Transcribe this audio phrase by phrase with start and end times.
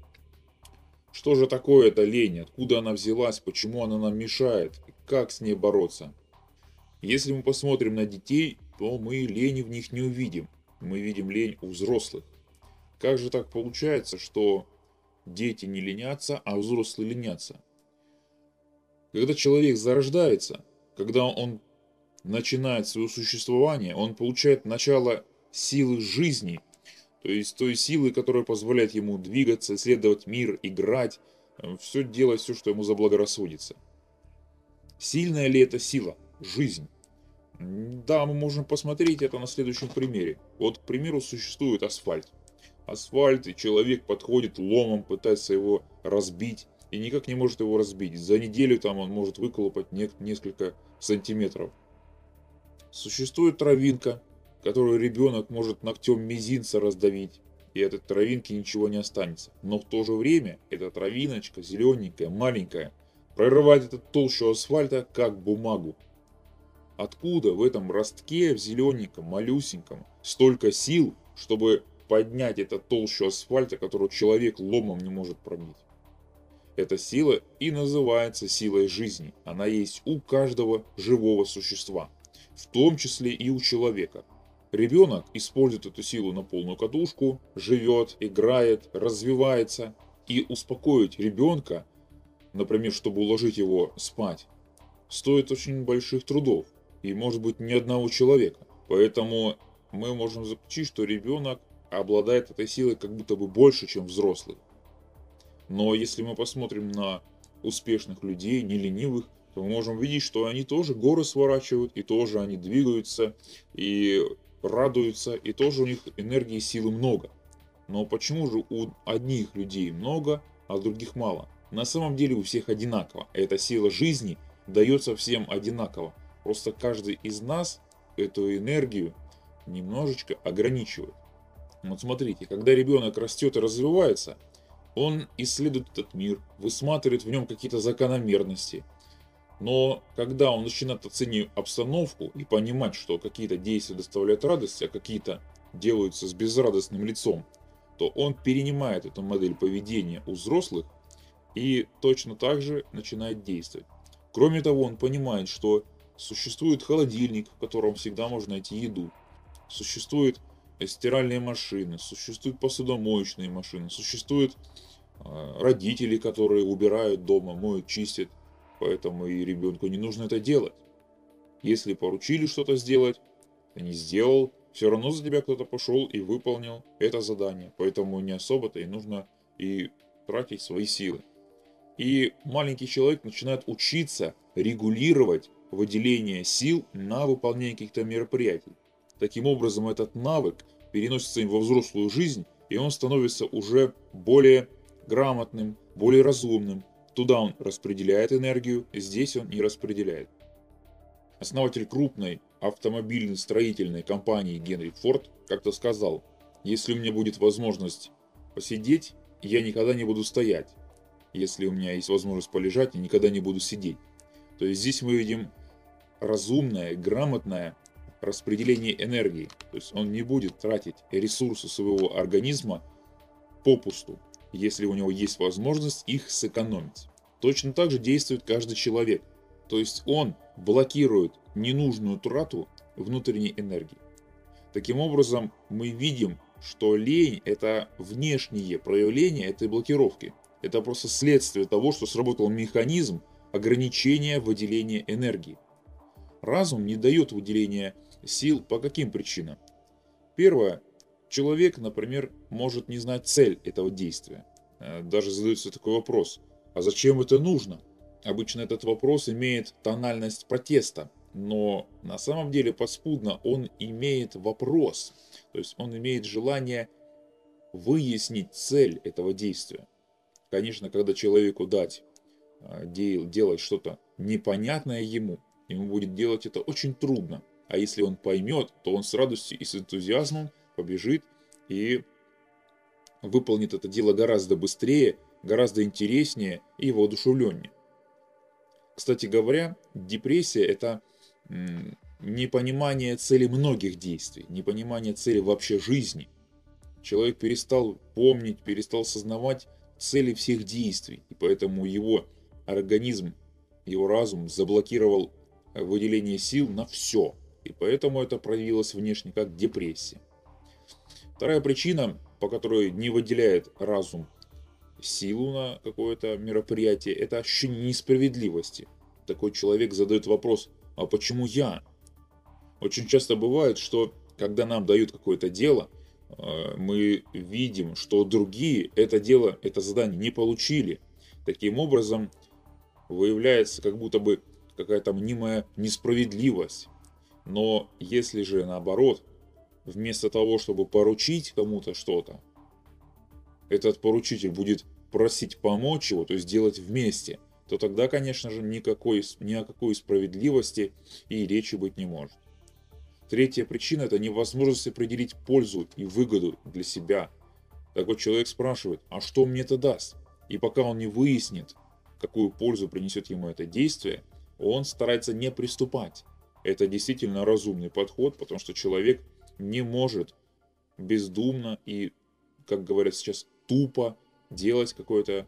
[1.12, 5.55] Что же такое эта лень, откуда она взялась, почему она нам мешает, как с ней
[5.55, 6.12] бороться?
[7.02, 10.48] Если мы посмотрим на детей, то мы лени в них не увидим.
[10.80, 12.24] Мы видим лень у взрослых.
[12.98, 14.66] Как же так получается, что
[15.24, 17.62] дети не ленятся, а взрослые ленятся?
[19.12, 20.64] Когда человек зарождается,
[20.96, 21.60] когда он
[22.22, 26.60] начинает свое существование, он получает начало силы жизни,
[27.22, 31.18] то есть той силы, которая позволяет ему двигаться, исследовать мир, играть,
[31.80, 33.74] все делать, все, что ему заблагорассудится.
[34.98, 36.16] Сильная ли это сила?
[36.40, 36.89] Жизнь.
[37.58, 40.39] Да, мы можем посмотреть это на следующем примере.
[40.58, 42.28] Вот, к примеру, существует асфальт.
[42.86, 48.18] Асфальт, и человек подходит ломом, пытается его разбить, и никак не может его разбить.
[48.18, 51.70] За неделю там он может выколупать не несколько сантиметров.
[52.90, 54.22] Существует травинка,
[54.62, 57.40] которую ребенок может ногтем мизинца раздавить,
[57.74, 59.52] и от этой травинки ничего не останется.
[59.62, 62.92] Но в то же время эта травиночка, зелененькая, маленькая,
[63.36, 65.96] прорывает этот толщу асфальта, как бумагу.
[67.00, 74.11] Откуда в этом ростке, в зелененьком, малюсеньком, столько сил, чтобы поднять эту толщу асфальта, которую
[74.11, 75.78] человек ломом не может пробить?
[76.77, 79.33] Эта сила и называется силой жизни.
[79.46, 82.10] Она есть у каждого живого существа,
[82.55, 84.22] в том числе и у человека.
[84.70, 89.94] Ребенок использует эту силу на полную катушку, живет, играет, развивается.
[90.27, 91.86] И успокоить ребенка,
[92.52, 94.46] например, чтобы уложить его спать,
[95.08, 96.66] стоит очень больших трудов
[97.02, 98.66] и может быть ни одного человека.
[98.88, 99.56] Поэтому
[99.92, 104.56] мы можем заключить, что ребенок обладает этой силой как будто бы больше, чем взрослый.
[105.68, 107.22] Но если мы посмотрим на
[107.62, 112.40] успешных людей, не ленивых, то мы можем видеть, что они тоже горы сворачивают, и тоже
[112.40, 113.34] они двигаются,
[113.74, 114.22] и
[114.62, 117.30] радуются, и тоже у них энергии и силы много.
[117.89, 121.48] Но почему же у одних людей много, а у других мало?
[121.70, 123.28] На самом деле у всех одинаково.
[123.33, 126.14] Эта сила жизни дается всем одинаково.
[126.45, 127.80] Просто каждый из нас
[128.17, 129.14] эту энергию
[129.67, 131.14] немножечко ограничивает.
[131.82, 134.37] Вот смотрите, когда ребенок растет и развивается,
[134.94, 138.84] он исследует этот мир, высматривает в нем какие-то закономерности.
[139.60, 145.42] Но когда он начинает оценивать обстановку и понимать, что какие-то действия доставляют радость, а какие-то
[145.72, 147.44] делаются с безрадостным лицом,
[147.98, 150.87] то он перенимает эту модель поведения у взрослых
[151.54, 153.87] и точно так же начинает действовать.
[154.32, 155.84] Кроме того, он понимает, что
[156.20, 159.11] Существует холодильник, в котором всегда можно найти еду.
[159.70, 160.38] Существуют
[160.78, 164.55] стиральные машины, существуют посудомоечные машины, существуют
[165.25, 168.28] э, родители, которые убирают дома, моют, чистят.
[168.81, 170.75] Поэтому и ребенку не нужно это делать.
[171.62, 173.19] Если поручили что-то сделать,
[173.73, 177.73] ты не сделал, все равно за тебя кто-то пошел и выполнил это задание.
[177.78, 179.26] Поэтому не особо-то и нужно
[179.56, 179.88] и
[180.26, 181.25] тратить свои силы.
[181.96, 188.72] И маленький человек начинает учиться регулировать выделение сил на выполнение каких-то мероприятий.
[189.19, 194.69] Таким образом, этот навык переносится им во взрослую жизнь, и он становится уже более
[195.06, 196.84] грамотным, более разумным.
[197.14, 200.28] Туда он распределяет энергию, здесь он не распределяет.
[201.38, 206.23] Основатель крупной автомобильной строительной компании Генри Форд как-то сказал,
[206.64, 208.12] если у меня будет возможность
[208.55, 210.69] посидеть, я никогда не буду стоять.
[211.32, 213.96] Если у меня есть возможность полежать, я никогда не буду сидеть.
[214.58, 215.50] То есть здесь мы видим
[216.20, 217.76] разумное, грамотное
[218.20, 219.49] распределение энергии.
[219.70, 222.82] То есть он не будет тратить ресурсы своего организма
[223.64, 224.19] попусту,
[224.52, 227.08] если у него есть возможность их сэкономить.
[227.40, 229.22] Точно так же действует каждый человек.
[229.69, 233.96] То есть он блокирует ненужную трату внутренней энергии.
[234.73, 240.34] Таким образом, мы видим, что лень– это внешнее проявление этой блокировки.
[240.62, 245.56] Это просто следствие того, что сработал механизм ограничения выделения энергии.
[246.42, 247.94] Разум не дает выделения
[248.25, 249.58] сил по каким причинам?
[250.37, 250.82] Первое.
[251.28, 254.44] Человек, например, может не знать цель этого действия.
[254.81, 256.40] Э, даже задается такой вопрос.
[256.75, 257.81] А зачем это нужно?
[258.25, 265.14] Обычно этот вопрос имеет тональность протеста, но на самом деле подспудно он имеет вопрос.
[265.52, 266.88] То есть он имеет желание
[267.72, 269.87] выяснить цель этого действия.
[270.50, 272.02] Конечно, когда человеку дать
[272.60, 275.38] э, делать что-то непонятное ему,
[275.70, 277.43] ему будет делать это очень трудно.
[277.69, 281.22] А если он поймет, то он с радостью и с энтузиазмом побежит
[281.69, 282.02] и
[283.22, 287.70] выполнит это дело гораздо быстрее, гораздо интереснее и воодушевленнее.
[288.96, 291.00] Кстати говоря, депрессия– это
[292.19, 296.28] непонимание цели многих действий, непонимание цели вообще жизни.
[297.02, 302.26] Человек перестал помнить, перестал сознавать цели всех действий, и поэтому его
[302.66, 303.34] организм,
[303.87, 305.32] его разум заблокировал
[305.75, 307.34] выделение сил на все,
[307.64, 310.20] и поэтому это проявилось внешне как депрессия.
[311.37, 314.26] Вторая причина, по которой не выделяет разум
[315.00, 318.87] силу на какое-то мероприятие, это ощущение несправедливости.
[319.26, 321.82] Такой человек задает вопрос, а почему я?
[322.81, 325.88] Очень часто бывает, что когда нам дают какое-то дело,
[326.31, 331.00] э, мы видим, что другие это дело, это задание не получили.
[331.46, 332.31] Таким образом,
[333.08, 334.40] выявляется как будто бы
[334.80, 336.88] какая-то мнимая несправедливость.
[337.44, 339.22] Но если же наоборот,
[339.84, 342.40] вместо того, чтобы поручить кому-то что-то,
[343.68, 347.38] этот поручитель будет просить помочь его, то есть делать вместе,
[347.68, 350.92] то тогда, конечно же, никакой, ни о какой справедливости
[351.28, 352.36] и речи быть не может.
[353.28, 357.30] Третья причина– это невозможность определить пользу и выгоду для себя.
[357.94, 360.16] Такой человек спрашивает, а что мне это даст?
[360.48, 361.76] И пока он не выяснит,
[362.20, 364.24] какую пользу принесет ему это действие,
[364.60, 366.24] он старается не приступать.
[366.62, 369.22] Это действительно разумный подход, потому что человек
[369.58, 370.34] не может
[370.98, 372.12] бездумно и,
[372.66, 374.16] как говорят сейчас, тупо
[374.50, 375.46] делать какое-то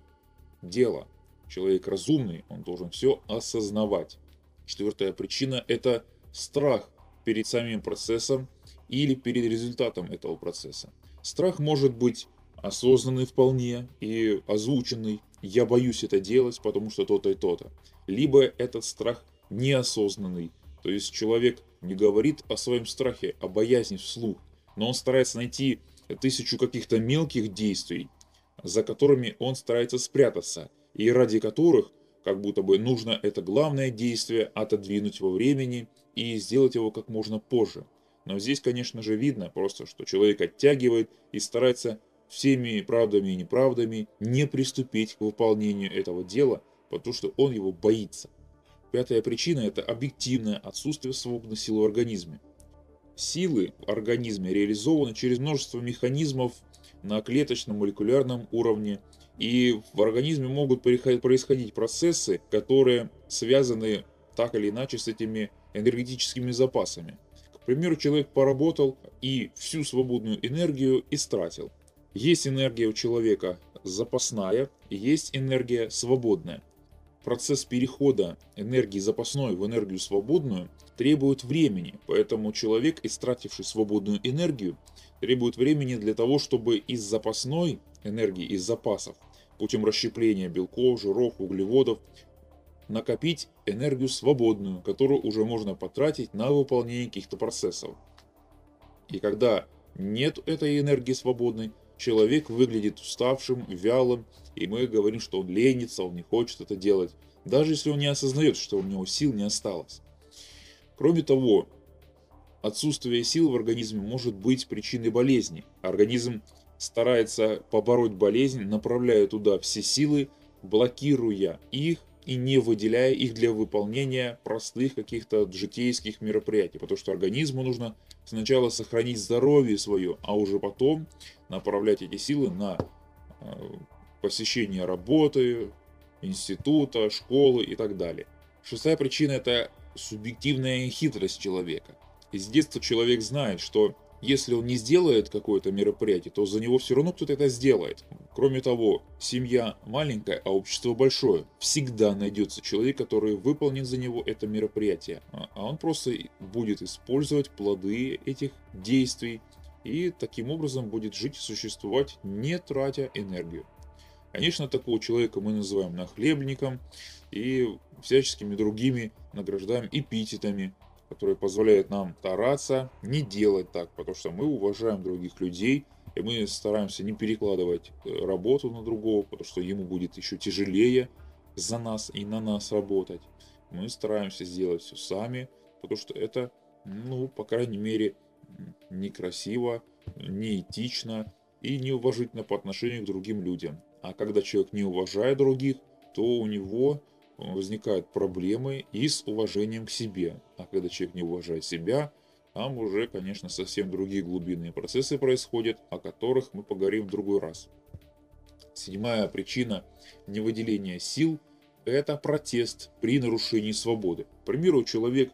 [0.63, 1.07] дело.
[1.49, 4.19] Человек разумный, он должен все осознавать.
[4.65, 6.89] Четвертая причина– это страх
[7.25, 8.49] перед самим процессом
[8.89, 10.91] или перед результатом этого процесса.
[11.21, 12.27] Страх может быть
[12.57, 15.21] осознанный вполне и озвученный.
[15.43, 17.71] Я боюсь это делать, потому что то-то и то-то
[18.07, 24.39] либо этот страх неосознанный, то есть человек не говорит о своем страхе, о боязни вслух,
[24.77, 25.81] но он старается найти
[26.21, 28.09] тысячу каких-то мелких действий,
[28.63, 31.91] за которыми он старается спрятаться, и ради которых
[32.25, 37.39] как будто бы нужно это главное действие отодвинуть во времени и сделать его как можно
[37.39, 37.87] позже.
[38.25, 44.09] Но здесь, конечно же, видно просто, что человек оттягивает и старается всеми правдами и неправдами
[44.21, 48.29] не приступить к выполнению этого дела, потому что он его боится.
[48.93, 52.39] Пятая причина– это объективное отсутствие свободной силы в организме.
[53.17, 56.53] Силы в организме реализованы через множество механизмов
[57.03, 59.01] на клеточном молекулярном уровне,
[59.39, 64.05] и в организме могут происходить процессы, которые связаны
[64.37, 67.19] так или иначе с этими энергетическими запасами.
[67.55, 71.73] К примеру, человек поработал и всю свободную энергию истратил.
[72.13, 76.63] Есть энергия у человека запасная, есть энергия свободная
[77.23, 84.77] процесс перехода энергии запасной в энергию свободную требует времени, поэтому человек, истративший свободную энергию,
[85.21, 89.17] требует времени для того, чтобы из запасной энергии, из запасов,
[89.59, 91.99] путем расщепления белков, жиров, углеводов,
[92.89, 97.97] накопить энергию свободную, которую уже можно потратить на выполнение каких-то процессов.
[99.09, 105.49] И когда нет этой энергии свободной, человек выглядит уставшим, вялым, и мы говорим, что он
[105.49, 107.13] ленится, он не хочет это делать,
[107.45, 110.01] даже если он не осознает, что у него сил не осталось.
[110.97, 111.69] Кроме того,
[112.61, 115.65] отсутствие сил в организме может быть причиной болезни.
[115.81, 116.43] Организм
[116.79, 120.29] старается побороть болезнь, направляя туда все силы,
[120.63, 126.79] блокируя их и не выделяя их для выполнения простых каких-то житейских мероприятий.
[126.79, 131.07] Потому что организму нужно сначала сохранить здоровье свое, а уже потом
[131.49, 132.79] направлять эти силы на
[133.41, 133.45] э,
[134.21, 135.71] посещение работы,
[136.23, 138.27] института, школы и так далее.
[138.63, 141.97] Шестая причина– это субъективная хитрость человека.
[142.31, 146.95] Из детства человек знает, что если он не сделает какое-то мероприятие, то за него все
[146.95, 148.05] равно кто-то это сделает.
[148.35, 151.45] Кроме того, семья маленькая, а общество большое.
[151.59, 155.23] Всегда найдется человек, который выполнит за него это мероприятие.
[155.33, 159.41] А, а он просто будет использовать плоды этих действий
[159.83, 163.67] и таким образом будет жить и существовать, не тратя энергию.
[164.31, 166.81] Конечно, такого человека мы называем нахлебником
[167.33, 170.73] и всяческими другими награждаем эпитетами,
[171.13, 176.47] которые позволяют нам стараться не делать так, потому что мы уважаем других людей, и мы
[176.47, 181.11] стараемся не перекладывать э, работу на другого, потому что ему будет еще тяжелее
[181.55, 183.21] за нас и на нас работать.
[183.71, 185.51] Мы стараемся сделать все сами,
[185.83, 186.51] потому что это,
[186.87, 188.17] ну, по крайней мере,
[188.89, 189.83] некрасиво,
[190.17, 193.83] неэтично и неуважительно по отношению к другим людям.
[194.01, 195.77] А когда человек не уважает других,
[196.15, 197.03] то у него
[197.39, 200.41] возникают проблемы и с уважением к себе.
[200.59, 202.13] А когда человек не уважает себя,
[202.55, 207.69] там уже, конечно, совсем другие глубинные процессы происходят, о которых мы поговорим в другой раз.
[208.75, 209.85] Седьмая причина
[210.27, 211.39] невыделения сил–
[211.85, 214.25] это протест при нарушении свободы.
[214.43, 215.33] К примеру, человек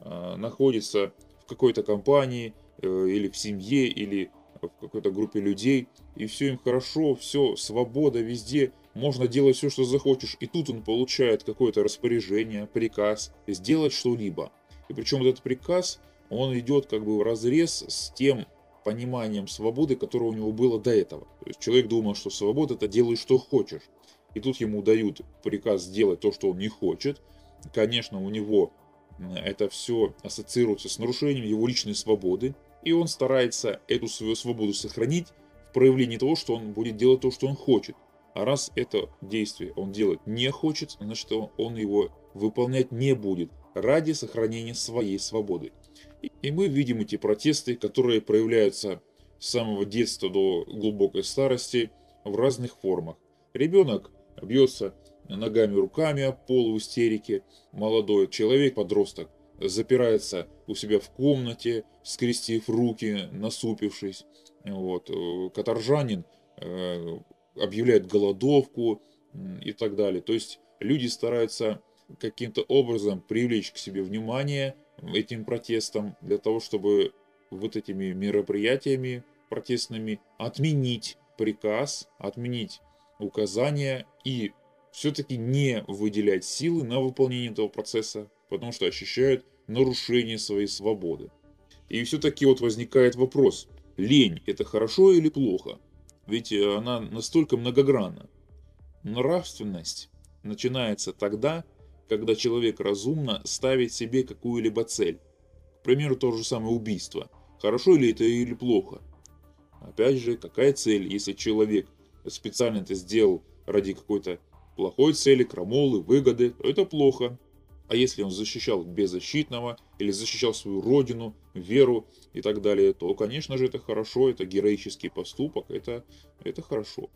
[0.00, 6.26] э, находится в какой-то компании э, или в семье, или в какой-то группе людей, и
[6.26, 11.44] все им хорошо, все, свобода везде– можно делать все, что захочешь, и тут он получает
[11.44, 14.52] какое-то распоряжение, приказ сделать что-либо.
[14.88, 18.46] И причем этот приказ, он идет как бы в разрез с тем
[18.84, 21.26] пониманием свободы, которое у него было до этого.
[21.40, 23.82] То есть человек думал, что свобода это делай что хочешь.
[24.34, 27.20] И тут ему дают приказ сделать то, что он не хочет.
[27.72, 28.72] Конечно, у него
[29.18, 32.54] это все ассоциируется с нарушением его личной свободы.
[32.82, 35.28] И он старается эту свою свободу сохранить
[35.70, 37.96] в проявлении того, что он будет делать то, что он хочет.
[38.34, 44.12] А раз это действие он делать не хочет, значит он его выполнять не будет ради
[44.12, 45.72] сохранения своей свободы.
[46.42, 49.00] И мы видим эти протесты, которые проявляются
[49.38, 51.90] с самого детства до глубокой старости
[52.24, 53.16] в разных формах.
[53.52, 54.10] Ребенок
[54.42, 54.94] бьется
[55.28, 57.42] ногами, руками об пол в истерике.
[57.72, 64.24] Молодой человек, подросток, запирается у себя в комнате, скрестив руки, насупившись.
[64.64, 65.10] Вот.
[65.54, 66.24] Каторжанин
[66.56, 67.18] э,
[67.56, 69.02] объявляют голодовку
[69.62, 70.22] и так далее.
[70.22, 71.82] То есть люди стараются
[72.20, 74.76] каким-то образом привлечь к себе внимание
[75.14, 77.12] этим протестом для того, чтобы
[77.50, 82.80] вот этими мероприятиями протестными отменить приказ, отменить
[83.18, 84.52] указания и
[84.92, 91.30] все-таки не выделять силы на выполнение этого процесса, потому что ощущают нарушение своей свободы.
[91.88, 95.78] И все-таки вот возникает вопрос, лень это хорошо или плохо?
[96.26, 98.28] Ведь э, она настолько многогранна.
[99.02, 100.10] Нравственность
[100.42, 101.64] начинается тогда,
[102.08, 105.18] когда человек разумно ставит себе какую-либо цель.
[105.80, 107.30] К примеру, то же самое убийство.
[107.60, 109.02] Хорошо ли это или плохо?
[109.80, 111.88] Опять же, какая цель, если человек
[112.26, 114.38] специально это сделал ради какой-то
[114.76, 117.38] плохой цели, крамолы, выгоды, то это плохо.
[117.94, 123.56] А если он защищал беззащитного или защищал свою родину, веру и так далее, то, конечно
[123.56, 126.04] же, это хорошо, это героический поступок, это,
[126.42, 127.08] это хорошо.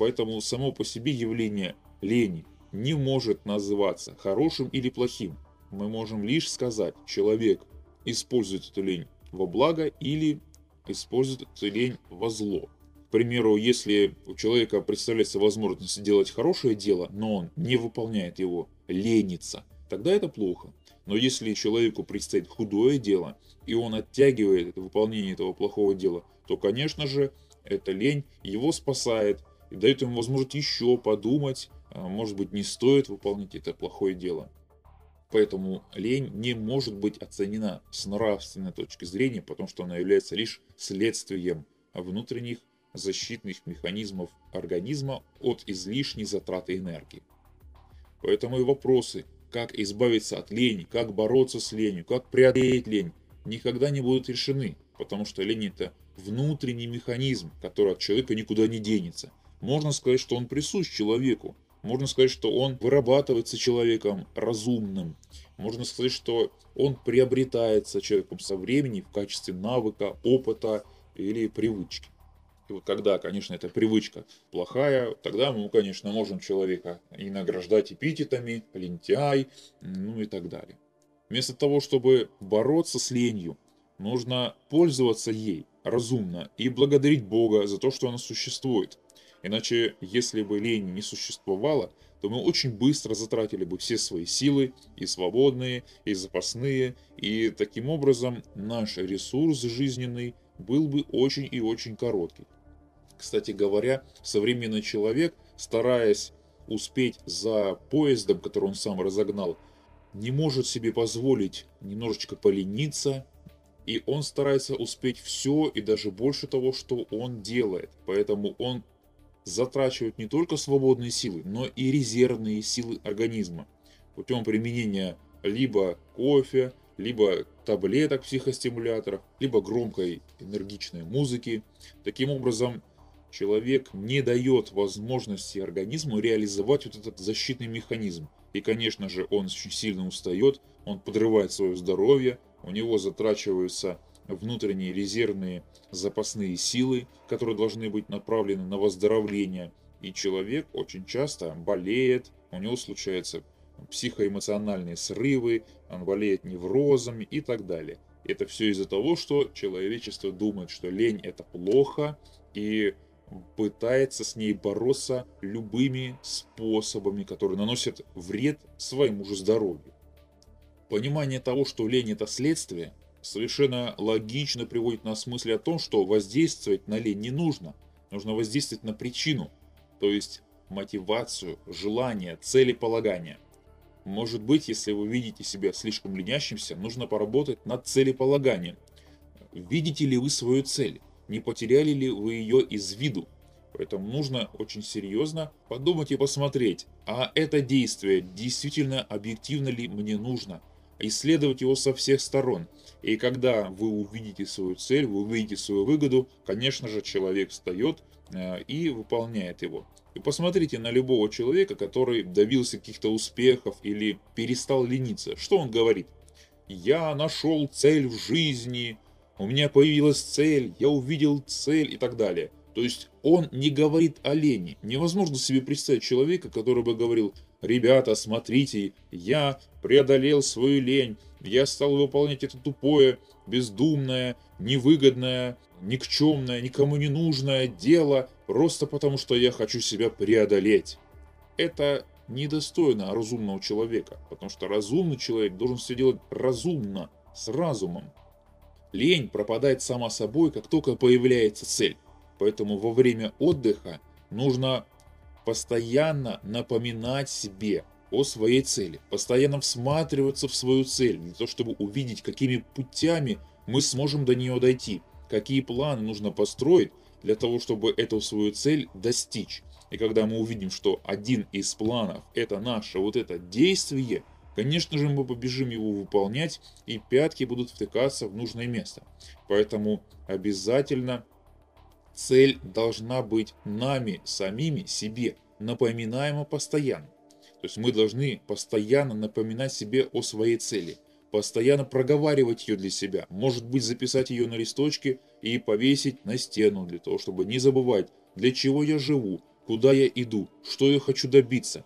[0.00, 5.38] Поэтому само по себе явление лени не может называться хорошим или плохим.
[5.70, 7.62] Мы можем лишь сказать, человек
[8.04, 10.40] использует эту лень во благо или
[10.88, 12.68] использует эту лень во зло.
[13.06, 18.68] К примеру, если у человека представляется возможность сделать хорошее дело, но он не выполняет его,
[18.88, 20.72] ленится– тогда это плохо.
[21.06, 27.06] Но если человеку предстоит худое дело, и он оттягивает выполнение этого плохого дела, то, конечно
[27.06, 27.32] же,
[27.64, 33.08] эта лень его спасает и дает ему возможность еще подумать, а, может быть, не стоит
[33.08, 34.50] выполнить это плохое дело.
[35.30, 40.60] Поэтому лень не может быть оценена с нравственной точки зрения, потому что она является лишь
[40.76, 42.58] следствием внутренних
[42.94, 47.22] защитных механизмов организма от излишней затраты энергии.
[48.22, 53.12] Поэтому и вопросы, как избавиться от лени, как бороться с ленью, как преодолеть лень,
[53.44, 58.78] никогда не будут решены, потому что лень это внутренний механизм, который от человека никуда не
[58.78, 59.32] денется.
[59.60, 61.56] Можно сказать, что он присущ человеку.
[61.82, 65.16] Можно сказать, что он вырабатывается человеком разумным.
[65.56, 70.84] Можно сказать, что он приобретается человеком со временем в качестве навыка, опыта
[71.14, 72.08] или привычки.
[72.68, 78.64] И вот когда, конечно, эта привычка плохая, тогда мы, конечно, можем человека и награждать эпитетами,
[78.74, 79.48] лентяй,
[79.80, 80.78] ну и так далее.
[81.28, 83.56] Вместо того, чтобы бороться с ленью,
[83.98, 88.98] нужно пользоваться ей разумно и благодарить Бога за то, что она существует.
[89.42, 94.72] Иначе, если бы лень не существовало, то мы очень быстро затратили бы все свои силы,
[94.96, 101.96] и свободные, и запасные, и таким образом наш ресурс жизненный был бы очень и очень
[101.96, 102.44] короткий.
[103.18, 106.32] Кстати говоря, современный человек, стараясь
[106.68, 109.58] успеть за поездом, который он сам разогнал,
[110.12, 113.26] не может себе позволить немножечко полениться,
[113.86, 117.90] и он старается успеть все и даже больше того, что он делает.
[118.06, 118.82] Поэтому он
[119.44, 123.66] затрачивает не только свободные силы, но и резервные силы организма
[124.16, 131.62] путем применения либо кофе, либо таблеток психостимуляторов, либо громкой энергичной музыки.
[132.02, 132.82] Таким образом,
[133.36, 138.28] человек не дает возможности организму реализовать вот этот защитный механизм.
[138.54, 144.94] И, конечно же, он очень сильно устает, он подрывает свое здоровье, у него затрачиваются внутренние
[144.94, 149.70] резервные запасные силы, которые должны быть направлены на выздоровление.
[150.00, 153.42] И человек очень часто болеет, у него случаются
[153.90, 157.98] психоэмоциональные срывы, он болеет неврозами и так далее.
[158.24, 162.18] Это все из-за того, что человечество думает, что лень это плохо,
[162.54, 162.94] и
[163.56, 169.92] пытается с ней бороться любыми способами, которые наносят вред своему же здоровью.
[170.88, 176.04] Понимание того, что лень это следствие, совершенно логично приводит нас к мысли о том, что
[176.04, 177.74] воздействовать на лень не нужно.
[178.10, 179.50] Нужно воздействовать на причину,
[179.98, 183.38] то есть мотивацию, желание, целеполагание.
[184.04, 188.76] Может быть, если вы видите себя слишком ленящимся, нужно поработать над целеполаганием.
[189.52, 191.00] Видите ли вы свою цель?
[191.28, 193.28] Не потеряли ли вы ее из виду?
[193.72, 200.62] Поэтому нужно очень серьезно подумать и посмотреть, а это действие действительно объективно ли мне нужно–
[200.98, 202.68] исследовать его со всех сторон.
[203.02, 208.62] И когда вы увидите свою цель, вы увидите свою выгоду, конечно же, человек встает э,
[208.62, 209.86] и выполняет его.
[210.14, 215.36] И посмотрите на любого человека, который добился каких-то успехов или перестал лениться.
[215.36, 216.06] Что он говорит?
[216.68, 218.98] «Я нашел цель в жизни»,
[219.38, 222.50] «У меня появилась цель», «Я увидел цель» и так далее.
[222.74, 224.76] То есть он не говорит о лени.
[224.82, 231.96] Невозможно себе представить человека, который бы говорил «Ребята, смотрите, я преодолел свою лень, я стал
[231.96, 239.80] выполнять это тупое, бездумное, невыгодное, никчемное, никому не нужное дело, просто потому что я хочу
[239.80, 240.98] себя преодолеть».
[241.56, 248.04] Это недостойно разумного человека, потому что разумный человек должен все делать разумно, с разумом.
[248.92, 251.96] Лень пропадает сама собой, как только появляется цель.
[252.38, 254.86] Поэтому во время отдыха нужно
[255.44, 262.22] постоянно напоминать себе о своей цели, постоянно всматриваться в свою цель, для того, чтобы увидеть,
[262.22, 268.20] какими путями мы сможем до нее дойти, какие планы нужно построить для того, чтобы эту
[268.20, 269.62] свою цель достичь.
[269.90, 274.24] И когда мы увидим, что один из планов– это наше вот это действие,
[274.56, 279.04] конечно же, мы побежим его выполнять, и пятки будут втыкаться в нужное место.
[279.48, 281.24] Поэтому обязательно
[282.16, 287.08] Цель должна быть нами самими себе, напоминаема постоянно.
[287.60, 290.96] То есть мы должны постоянно напоминать себе о своей цели,
[291.30, 296.86] постоянно проговаривать ее для себя, может быть записать ее на листочке и повесить на стену,
[296.86, 301.28] для того, чтобы не забывать, для чего я живу, куда я иду, что я хочу
[301.28, 301.84] добиться.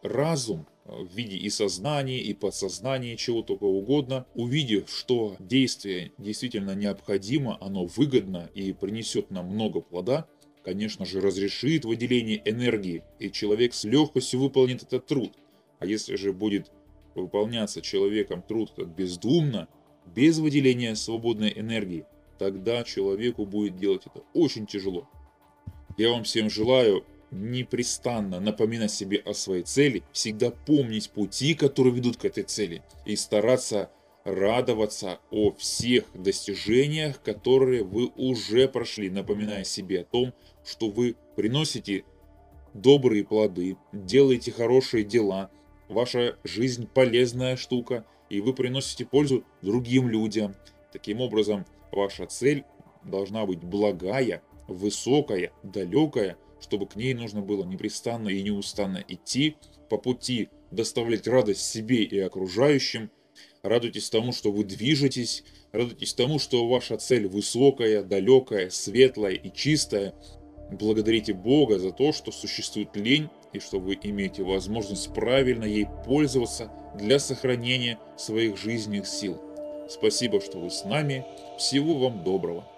[0.00, 7.58] Разум в виде и сознания, и подсознания, чего только угодно, увидев, что действие действительно необходимо,
[7.60, 10.28] оно выгодно и принесет нам много плода,
[10.64, 15.32] конечно же, разрешит выделение энергии, и человек с легкостью выполнит этот труд.
[15.78, 16.70] А если же будет
[17.14, 19.68] выполняться человеком труд этот бездумно,
[20.14, 22.06] без выделения свободной энергии,
[22.38, 25.08] тогда человеку будет делать это очень тяжело.
[25.96, 32.16] Я вам всем желаю непрестанно напоминать себе о своей цели, всегда помнить пути, которые ведут
[32.16, 33.90] к этой цели, и стараться
[34.24, 40.34] радоваться о всех достижениях, которые вы уже прошли, напоминая себе о том,
[40.64, 42.04] что вы приносите
[42.74, 45.50] добрые плоды, делаете хорошие дела,
[45.88, 50.56] ваша жизнь полезная штука, и вы приносите пользу другим людям.
[50.92, 52.64] Таким образом, ваша цель
[53.04, 59.56] должна быть благая, высокая, далекая, чтобы к ней нужно было непрестанно и неустанно идти,
[59.88, 63.10] по пути доставлять радость себе и окружающим.
[63.62, 70.14] Радуйтесь тому, что вы движетесь, радуйтесь тому, что ваша цель высокая, далекая, светлая и чистая.
[70.70, 76.70] Благодарите Бога за то, что существует лень и что вы имеете возможность правильно ей пользоваться
[76.96, 79.40] для сохранения своих жизненных сил.
[79.88, 81.24] Спасибо, что вы с нами.
[81.58, 82.75] Всего вам доброго.